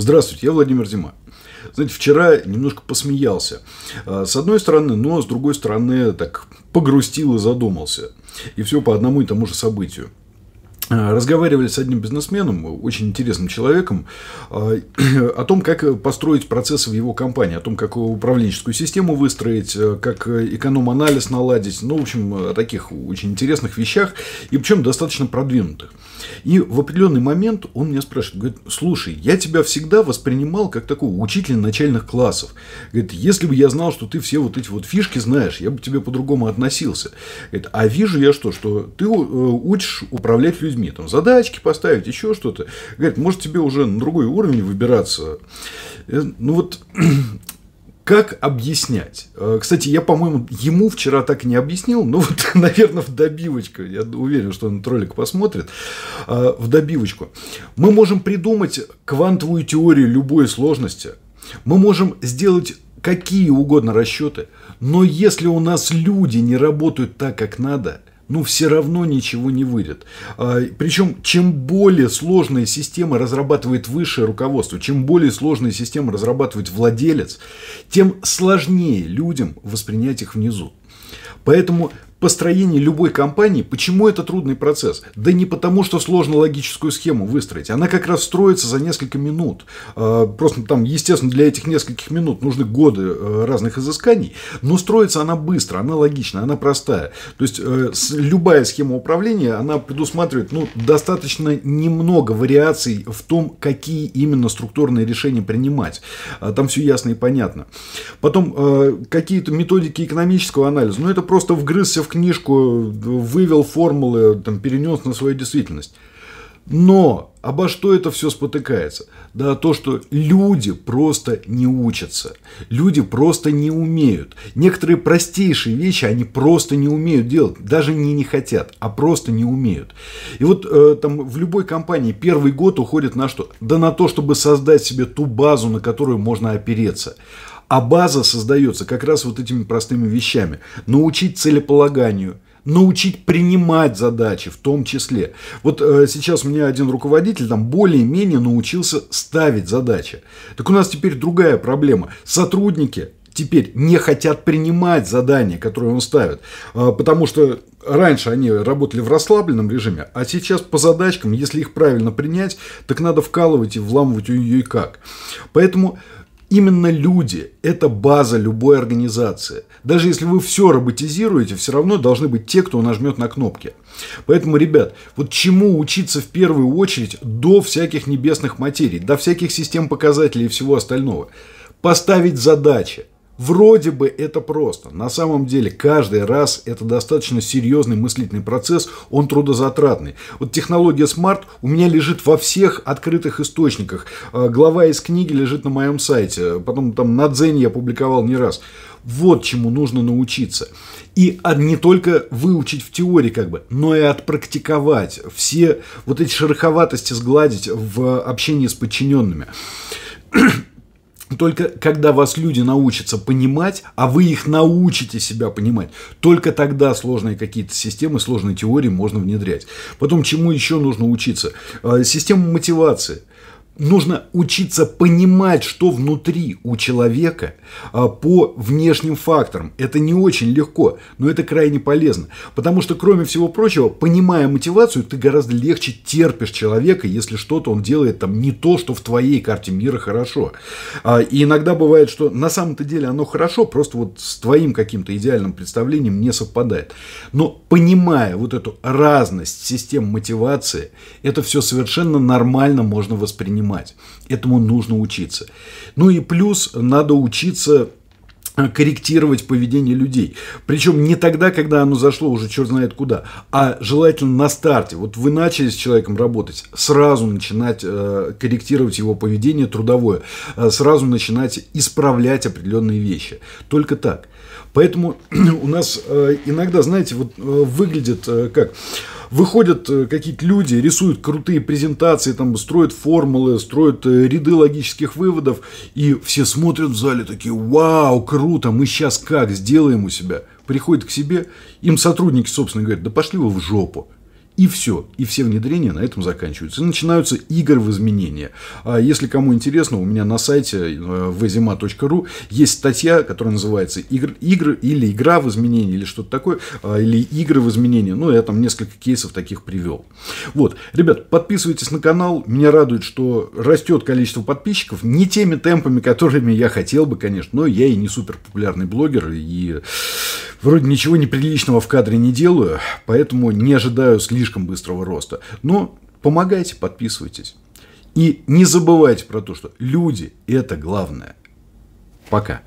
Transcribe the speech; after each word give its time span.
Здравствуйте, 0.00 0.46
я 0.46 0.52
Владимир 0.52 0.86
Зима. 0.86 1.12
Знаете, 1.74 1.94
вчера 1.94 2.38
немножко 2.46 2.80
посмеялся. 2.80 3.60
А, 4.06 4.24
с 4.24 4.34
одной 4.34 4.58
стороны, 4.58 4.96
но 4.96 5.20
с 5.20 5.26
другой 5.26 5.54
стороны, 5.54 6.14
так 6.14 6.46
погрустил 6.72 7.34
и 7.34 7.38
задумался. 7.38 8.12
И 8.56 8.62
все 8.62 8.80
по 8.80 8.94
одному 8.94 9.20
и 9.20 9.26
тому 9.26 9.46
же 9.46 9.54
событию. 9.54 10.08
А, 10.92 11.12
разговаривали 11.12 11.68
с 11.68 11.78
одним 11.78 12.00
бизнесменом, 12.00 12.84
очень 12.84 13.06
интересным 13.06 13.46
человеком, 13.46 14.06
а, 14.50 14.76
о 15.36 15.44
том, 15.44 15.60
как 15.60 16.02
построить 16.02 16.48
процессы 16.48 16.90
в 16.90 16.92
его 16.92 17.14
компании, 17.14 17.54
о 17.54 17.60
том, 17.60 17.76
как 17.76 17.96
управленческую 17.96 18.74
систему 18.74 19.14
выстроить, 19.14 19.76
как 20.00 20.26
эконом-анализ 20.26 21.30
наладить, 21.30 21.80
ну, 21.82 21.96
в 21.96 22.02
общем, 22.02 22.34
о 22.34 22.54
таких 22.54 22.90
очень 22.90 23.30
интересных 23.30 23.78
вещах, 23.78 24.14
и 24.50 24.58
причем 24.58 24.82
достаточно 24.82 25.26
продвинутых. 25.26 25.92
И 26.44 26.58
в 26.58 26.80
определенный 26.80 27.20
момент 27.20 27.66
он 27.74 27.90
меня 27.90 28.02
спрашивает, 28.02 28.40
говорит, 28.40 28.58
слушай, 28.68 29.14
я 29.14 29.36
тебя 29.36 29.62
всегда 29.62 30.02
воспринимал 30.02 30.68
как 30.68 30.86
такого 30.86 31.16
учителя 31.20 31.56
начальных 31.56 32.06
классов. 32.06 32.54
Говорит, 32.92 33.12
если 33.12 33.46
бы 33.46 33.54
я 33.54 33.68
знал, 33.68 33.92
что 33.92 34.06
ты 34.06 34.20
все 34.20 34.38
вот 34.38 34.56
эти 34.56 34.68
вот 34.68 34.86
фишки 34.86 35.18
знаешь, 35.18 35.60
я 35.60 35.70
бы 35.70 35.78
к 35.78 35.82
тебе 35.82 36.00
по-другому 36.00 36.46
относился. 36.46 37.10
Говорит, 37.50 37.70
а 37.72 37.86
вижу 37.86 38.20
я 38.20 38.32
что, 38.32 38.52
что 38.52 38.90
ты 38.96 39.04
э, 39.04 39.08
учишь 39.08 40.04
управлять 40.10 40.60
людьми, 40.60 40.79
там 40.88 41.08
задачки 41.08 41.60
поставить, 41.62 42.06
еще 42.06 42.34
что-то. 42.34 42.66
Говорит, 42.96 43.18
может 43.18 43.40
тебе 43.40 43.60
уже 43.60 43.86
на 43.86 43.98
другой 43.98 44.26
уровень 44.26 44.62
выбираться. 44.62 45.38
Э, 46.08 46.22
ну 46.38 46.54
вот 46.54 46.80
как 48.04 48.38
объяснять? 48.40 49.28
Э, 49.36 49.58
кстати, 49.60 49.88
я, 49.88 50.00
по-моему, 50.00 50.46
ему 50.50 50.88
вчера 50.88 51.22
так 51.22 51.44
и 51.44 51.48
не 51.48 51.56
объяснил, 51.56 52.04
но 52.04 52.20
вот, 52.20 52.50
наверное, 52.54 53.02
в 53.02 53.14
добивочку, 53.14 53.82
я 53.82 54.02
уверен, 54.02 54.52
что 54.52 54.68
он 54.68 54.82
ролик 54.82 55.14
посмотрит, 55.14 55.68
э, 56.26 56.54
в 56.58 56.68
добивочку. 56.68 57.28
Мы 57.76 57.92
можем 57.92 58.20
придумать 58.20 58.80
квантовую 59.04 59.64
теорию 59.64 60.08
любой 60.08 60.48
сложности, 60.48 61.10
мы 61.64 61.78
можем 61.78 62.16
сделать 62.22 62.74
какие 63.02 63.50
угодно 63.50 63.92
расчеты, 63.92 64.48
но 64.78 65.04
если 65.04 65.46
у 65.46 65.58
нас 65.58 65.90
люди 65.90 66.38
не 66.38 66.56
работают 66.56 67.16
так, 67.16 67.36
как 67.36 67.58
надо– 67.58 68.00
ну, 68.30 68.44
все 68.44 68.68
равно 68.68 69.04
ничего 69.04 69.50
не 69.50 69.64
выйдет. 69.64 70.06
А, 70.38 70.60
Причем, 70.78 71.16
чем 71.22 71.52
более 71.52 72.08
сложные 72.08 72.64
системы 72.64 73.18
разрабатывает 73.18 73.88
высшее 73.88 74.26
руководство, 74.26 74.78
чем 74.78 75.04
более 75.04 75.32
сложные 75.32 75.72
системы 75.72 76.12
разрабатывает 76.12 76.70
владелец, 76.70 77.40
тем 77.90 78.14
сложнее 78.22 79.02
людям 79.02 79.56
воспринять 79.64 80.22
их 80.22 80.36
внизу. 80.36 80.72
Поэтому 81.44 81.90
построение 82.20 82.80
любой 82.80 83.10
компании, 83.10 83.62
почему 83.62 84.06
это 84.08 84.22
трудный 84.22 84.54
процесс? 84.54 85.02
Да 85.16 85.32
не 85.32 85.46
потому, 85.46 85.82
что 85.82 85.98
сложно 85.98 86.36
логическую 86.36 86.92
схему 86.92 87.26
выстроить. 87.26 87.70
Она 87.70 87.88
как 87.88 88.06
раз 88.06 88.24
строится 88.24 88.66
за 88.66 88.78
несколько 88.78 89.18
минут. 89.18 89.64
А, 89.96 90.26
просто 90.26 90.62
там, 90.62 90.84
естественно, 90.84 91.30
для 91.30 91.48
этих 91.48 91.66
нескольких 91.66 92.10
минут 92.10 92.42
нужны 92.42 92.64
годы 92.64 93.02
э, 93.02 93.44
разных 93.46 93.78
изысканий. 93.78 94.34
Но 94.60 94.76
строится 94.76 95.22
она 95.22 95.34
быстро, 95.34 95.78
она 95.78 95.96
логична, 95.96 96.42
она 96.42 96.56
простая. 96.56 97.12
То 97.38 97.42
есть, 97.42 97.58
э, 97.58 97.90
любая 98.12 98.64
схема 98.64 98.96
управления, 98.96 99.54
она 99.54 99.78
предусматривает 99.78 100.52
ну, 100.52 100.68
достаточно 100.74 101.58
немного 101.62 102.32
вариаций 102.32 103.04
в 103.06 103.22
том, 103.22 103.56
какие 103.58 104.06
именно 104.06 104.50
структурные 104.50 105.06
решения 105.06 105.40
принимать. 105.40 106.02
А, 106.40 106.52
там 106.52 106.68
все 106.68 106.82
ясно 106.82 107.10
и 107.10 107.14
понятно. 107.14 107.66
Потом, 108.20 108.54
э, 108.56 108.96
какие-то 109.08 109.52
методики 109.52 110.02
экономического 110.02 110.68
анализа. 110.68 111.00
Ну, 111.00 111.08
это 111.08 111.22
просто 111.22 111.54
вгрызся 111.54 112.02
в 112.02 112.09
книжку, 112.10 112.80
вывел 112.82 113.62
формулы, 113.62 114.40
там, 114.44 114.60
перенес 114.60 115.04
на 115.04 115.14
свою 115.14 115.34
действительность. 115.34 115.94
Но 116.66 117.34
обо 117.42 117.68
что 117.68 117.92
это 117.94 118.10
все 118.10 118.30
спотыкается? 118.30 119.06
Да 119.34 119.56
то, 119.56 119.74
что 119.74 120.00
люди 120.10 120.72
просто 120.72 121.40
не 121.46 121.66
учатся. 121.66 122.34
Люди 122.68 123.02
просто 123.02 123.50
не 123.50 123.72
умеют. 123.72 124.36
Некоторые 124.54 124.96
простейшие 124.96 125.74
вещи 125.74 126.04
они 126.04 126.24
просто 126.24 126.76
не 126.76 126.86
умеют 126.86 127.26
делать. 127.26 127.56
Даже 127.58 127.92
не 127.92 128.12
не 128.12 128.24
хотят, 128.24 128.74
а 128.78 128.88
просто 128.88 129.32
не 129.32 129.44
умеют. 129.44 129.94
И 130.38 130.44
вот 130.44 130.64
э, 130.64 130.96
там 131.00 131.26
в 131.26 131.36
любой 131.38 131.64
компании 131.64 132.12
первый 132.12 132.52
год 132.52 132.78
уходит 132.78 133.16
на 133.16 133.28
что? 133.28 133.50
Да 133.60 133.78
на 133.78 133.90
то, 133.90 134.06
чтобы 134.06 134.36
создать 134.36 134.84
себе 134.84 135.06
ту 135.06 135.26
базу, 135.26 135.68
на 135.68 135.80
которую 135.80 136.18
можно 136.18 136.52
опереться. 136.52 137.16
А 137.70 137.80
база 137.80 138.24
создается 138.24 138.84
как 138.84 139.04
раз 139.04 139.24
вот 139.24 139.38
этими 139.38 139.62
простыми 139.62 140.08
вещами. 140.08 140.58
Научить 140.86 141.38
целеполаганию, 141.38 142.40
научить 142.64 143.24
принимать 143.24 143.96
задачи 143.96 144.50
в 144.50 144.56
том 144.56 144.82
числе. 144.82 145.34
Вот 145.62 145.80
э, 145.80 146.08
сейчас 146.08 146.44
у 146.44 146.48
меня 146.48 146.66
один 146.66 146.90
руководитель 146.90 147.46
там 147.46 147.66
более-менее 147.66 148.40
научился 148.40 149.04
ставить 149.10 149.68
задачи. 149.68 150.22
Так 150.56 150.68
у 150.68 150.72
нас 150.72 150.88
теперь 150.88 151.14
другая 151.14 151.58
проблема. 151.58 152.08
Сотрудники 152.24 153.10
теперь 153.34 153.70
не 153.76 153.98
хотят 153.98 154.44
принимать 154.44 155.08
задания, 155.08 155.56
которые 155.56 155.94
он 155.94 156.00
ставит. 156.00 156.40
Э, 156.74 156.90
потому 156.90 157.28
что 157.28 157.60
раньше 157.86 158.30
они 158.30 158.50
работали 158.50 159.00
в 159.00 159.08
расслабленном 159.08 159.70
режиме, 159.70 160.08
а 160.12 160.24
сейчас 160.24 160.60
по 160.60 160.76
задачкам, 160.76 161.30
если 161.30 161.60
их 161.60 161.72
правильно 161.72 162.10
принять, 162.10 162.58
так 162.88 162.98
надо 162.98 163.22
вкалывать 163.22 163.76
и 163.76 163.78
вламывать 163.78 164.28
ее 164.28 164.58
и 164.58 164.62
как. 164.62 164.98
Поэтому 165.52 166.00
Именно 166.50 166.90
люди– 166.90 167.52
это 167.62 167.88
база 167.88 168.36
любой 168.36 168.76
организации. 168.76 169.62
Даже 169.84 170.08
если 170.08 170.24
вы 170.24 170.40
все 170.40 170.72
роботизируете, 170.72 171.54
все 171.54 171.70
равно 171.70 171.96
должны 171.96 172.26
быть 172.26 172.46
те, 172.46 172.64
кто 172.64 172.82
нажмет 172.82 173.18
на 173.18 173.28
кнопки. 173.28 173.72
Поэтому, 174.26 174.56
ребят, 174.56 174.94
вот 175.14 175.30
чему 175.30 175.78
учиться 175.78 176.20
в 176.20 176.24
первую 176.24 176.74
очередь 176.76 177.18
до 177.22 177.60
всяких 177.60 178.08
небесных 178.08 178.58
материй, 178.58 178.98
до 178.98 179.16
всяких 179.16 179.52
систем 179.52 179.88
показателей 179.88 180.46
и 180.46 180.48
всего 180.48 180.74
остального? 180.74 181.28
Поставить 181.82 182.36
задачи. 182.36 183.06
Вроде 183.40 183.90
бы 183.90 184.06
это 184.06 184.42
просто. 184.42 184.94
На 184.94 185.08
самом 185.08 185.46
деле, 185.46 185.70
каждый 185.70 186.26
раз 186.26 186.60
это 186.66 186.84
достаточно 186.84 187.40
серьезный 187.40 187.96
мыслительный 187.96 188.42
процесс, 188.42 188.90
он 189.08 189.28
трудозатратный. 189.28 190.16
Вот 190.38 190.52
технология 190.52 191.04
Smart 191.04 191.44
у 191.62 191.68
меня 191.68 191.88
лежит 191.88 192.26
во 192.26 192.36
всех 192.36 192.82
открытых 192.84 193.40
источниках. 193.40 194.04
А, 194.34 194.50
глава 194.50 194.84
из 194.84 195.00
книги 195.00 195.32
лежит 195.32 195.64
на 195.64 195.70
моем 195.70 195.98
сайте. 195.98 196.60
Потом 196.60 196.92
там 196.92 197.16
на 197.16 197.28
Дзене 197.28 197.62
я 197.62 197.70
публиковал 197.70 198.22
не 198.24 198.36
раз. 198.36 198.60
Вот 199.04 199.42
чему 199.42 199.70
нужно 199.70 200.02
научиться. 200.02 200.68
И 201.16 201.40
не 201.56 201.78
только 201.78 202.26
выучить 202.30 202.82
в 202.82 202.92
теории, 202.92 203.30
как 203.30 203.48
бы, 203.48 203.62
но 203.70 203.96
и 203.96 204.00
отпрактиковать. 204.00 205.18
Все 205.34 205.80
вот 206.04 206.20
эти 206.20 206.34
шероховатости 206.34 207.14
сгладить 207.14 207.70
в 207.72 208.20
общении 208.20 208.66
с 208.66 208.74
подчиненными. 208.74 209.46
Только 211.38 211.68
когда 211.68 212.12
вас 212.12 212.36
люди 212.36 212.60
научатся 212.60 213.16
понимать, 213.16 213.84
а 213.94 214.08
вы 214.08 214.24
их 214.24 214.46
научите 214.46 215.20
себя 215.20 215.50
понимать, 215.50 215.90
только 216.18 216.50
тогда 216.50 216.94
сложные 216.94 217.36
какие-то 217.36 217.72
системы, 217.72 218.18
сложные 218.18 218.56
теории 218.56 218.88
можно 218.88 219.20
внедрять. 219.20 219.66
Потом, 219.98 220.24
чему 220.24 220.50
еще 220.50 220.80
нужно 220.80 221.06
учиться? 221.08 221.52
А, 221.82 222.02
система 222.02 222.50
мотивации 222.52 223.22
нужно 223.80 224.24
учиться 224.32 224.86
понимать, 224.86 225.64
что 225.64 225.90
внутри 225.90 226.58
у 226.62 226.76
человека 226.76 227.54
а, 227.92 228.08
по 228.08 228.52
внешним 228.56 229.16
факторам. 229.16 229.72
Это 229.78 229.98
не 229.98 230.14
очень 230.14 230.48
легко, 230.50 230.98
но 231.18 231.28
это 231.30 231.42
крайне 231.42 231.80
полезно. 231.80 232.26
Потому 232.54 232.82
что, 232.82 232.94
кроме 232.94 233.24
всего 233.24 233.48
прочего, 233.48 233.88
понимая 233.88 234.46
мотивацию, 234.48 235.02
ты 235.02 235.16
гораздо 235.16 235.54
легче 235.54 235.92
терпишь 235.92 236.50
человека, 236.50 237.06
если 237.06 237.36
что-то 237.36 237.72
он 237.72 237.82
делает 237.82 238.18
там 238.18 238.40
не 238.40 238.52
то, 238.52 238.76
что 238.76 238.94
в 238.94 239.00
твоей 239.00 239.40
карте 239.40 239.72
мира 239.72 239.98
хорошо. 239.98 240.52
А, 241.02 241.20
и 241.20 241.42
иногда 241.42 241.74
бывает, 241.74 242.10
что 242.10 242.28
на 242.28 242.50
самом-то 242.50 242.84
деле 242.84 243.08
оно 243.08 243.24
хорошо, 243.24 243.64
просто 243.64 243.96
вот 243.96 244.20
с 244.20 244.38
твоим 244.38 244.74
каким-то 244.74 245.16
идеальным 245.16 245.54
представлением 245.54 246.20
не 246.20 246.32
совпадает. 246.32 246.92
Но 247.32 247.48
понимая 247.68 248.36
вот 248.36 248.52
эту 248.52 248.76
разность 248.82 249.64
систем 249.64 250.04
мотивации, 250.04 250.90
это 251.22 251.42
все 251.42 251.62
совершенно 251.62 252.18
нормально 252.18 252.82
можно 252.82 253.16
воспринимать 253.16 253.69
понимать. 253.70 253.94
Этому 254.28 254.58
нужно 254.58 254.98
учиться. 254.98 255.46
Ну 255.96 256.10
и 256.10 256.20
плюс 256.20 256.72
надо 256.74 257.14
учиться 257.14 257.88
э, 258.56 258.68
корректировать 258.68 259.46
поведение 259.46 259.94
людей. 259.94 260.36
Причем 260.66 261.04
не 261.04 261.16
тогда, 261.16 261.50
когда 261.50 261.82
оно 261.82 261.96
зашло 261.96 262.30
уже 262.30 262.48
черт 262.48 262.68
знает 262.68 262.94
куда, 262.94 263.24
а 263.50 263.76
желательно 263.80 264.36
на 264.36 264.48
старте. 264.48 264.96
Вот 264.96 265.16
вы 265.16 265.30
начали 265.30 265.68
с 265.68 265.74
человеком 265.74 266.16
работать, 266.16 266.64
сразу 266.74 267.26
начинать 267.26 267.80
э, 267.82 268.32
корректировать 268.38 268.98
его 268.98 269.14
поведение 269.14 269.66
трудовое, 269.66 270.22
э, 270.56 270.70
сразу 270.70 271.06
начинать 271.06 271.60
исправлять 271.74 272.46
определенные 272.46 273.00
вещи. 273.00 273.40
Только 273.68 273.96
так. 273.96 274.28
Поэтому 274.72 275.16
у 275.62 275.66
нас 275.66 276.00
э, 276.06 276.36
иногда, 276.46 276.82
знаете, 276.82 277.14
вот 277.14 277.32
э, 277.36 277.42
выглядит 277.42 278.28
э, 278.28 278.48
как 278.52 278.72
выходят 279.30 279.88
э, 279.88 280.06
какие-то 280.06 280.44
люди, 280.44 280.74
рисуют 280.74 281.20
крутые 281.20 281.60
презентации, 281.60 282.32
там, 282.32 282.56
строят 282.56 282.92
формулы, 282.92 283.58
строят 283.58 284.04
э, 284.06 284.26
ряды 284.26 284.54
логических 284.54 285.16
выводов, 285.16 285.60
и 285.94 286.14
все 286.14 286.44
смотрят 286.44 286.90
в 286.90 286.96
зале 286.96 287.24
такие, 287.24 287.54
вау, 287.54 288.22
круто, 288.22 288.70
мы 288.70 288.86
сейчас 288.86 289.18
как 289.18 289.50
сделаем 289.50 290.04
у 290.04 290.10
себя? 290.10 290.42
Приходят 290.66 291.04
к 291.04 291.10
себе, 291.10 291.46
им 291.80 291.96
сотрудники, 291.98 292.48
собственно, 292.48 292.84
говорят, 292.84 293.02
да 293.02 293.10
пошли 293.10 293.38
вы 293.38 293.50
в 293.50 293.60
жопу. 293.60 294.08
И 294.60 294.66
все. 294.66 295.06
И 295.16 295.24
все 295.24 295.42
внедрения 295.42 295.90
на 295.90 296.00
этом 296.00 296.22
заканчиваются. 296.22 296.82
И 296.82 296.84
начинаются 296.84 297.34
игры 297.34 297.80
в 297.80 297.90
изменения. 297.90 298.50
А 298.84 299.00
если 299.00 299.26
кому 299.26 299.54
интересно, 299.54 299.98
у 299.98 300.04
меня 300.04 300.26
на 300.26 300.36
сайте 300.36 300.96
vzima.ru 300.96 302.26
есть 302.50 302.74
статья, 302.74 303.22
которая 303.22 303.54
называется 303.54 304.00
«Игры, 304.00 304.36
игры 304.42 304.78
или 304.82 305.10
игра 305.10 305.40
в 305.40 305.48
изменения» 305.48 305.94
или 305.94 306.04
что-то 306.04 306.28
такое, 306.28 306.58
а, 306.82 306.98
или 306.98 307.20
игры 307.20 307.62
в 307.62 307.70
изменения. 307.70 308.14
Ну, 308.14 308.30
я 308.30 308.42
там 308.42 308.60
несколько 308.60 308.92
кейсов 308.98 309.32
таких 309.32 309.62
привел. 309.62 310.04
Вот. 310.52 310.76
Ребят, 310.92 311.30
подписывайтесь 311.30 311.90
на 311.90 311.98
канал. 311.98 312.44
Меня 312.46 312.70
радует, 312.70 313.02
что 313.02 313.50
растет 313.56 314.04
количество 314.04 314.42
подписчиков. 314.42 315.02
Не 315.02 315.26
теми 315.26 315.54
темпами, 315.54 316.00
которыми 316.00 316.52
я 316.52 316.68
хотел 316.68 317.06
бы, 317.06 317.16
конечно, 317.16 317.60
но 317.60 317.66
я 317.66 317.86
и 317.86 317.96
не 317.96 318.08
супер 318.08 318.36
популярный 318.36 318.84
блогер, 318.84 319.30
и 319.32 319.80
вроде 320.60 320.86
ничего 320.86 321.16
неприличного 321.16 321.80
в 321.80 321.88
кадре 321.88 322.18
не 322.18 322.30
делаю, 322.30 322.78
поэтому 323.06 323.50
не 323.52 323.72
ожидаю 323.72 324.20
слишком 324.50 324.66
быстрого 324.66 325.04
роста. 325.04 325.40
Но 325.62 325.96
помогайте, 326.22 326.74
подписывайтесь. 326.74 327.56
И 328.16 328.42
не 328.48 328.64
забывайте 328.64 329.24
про 329.24 329.40
то, 329.40 329.54
что 329.54 329.72
люди– 329.78 330.32
это 330.48 330.76
главное. 330.76 331.36
Пока. 332.28 332.62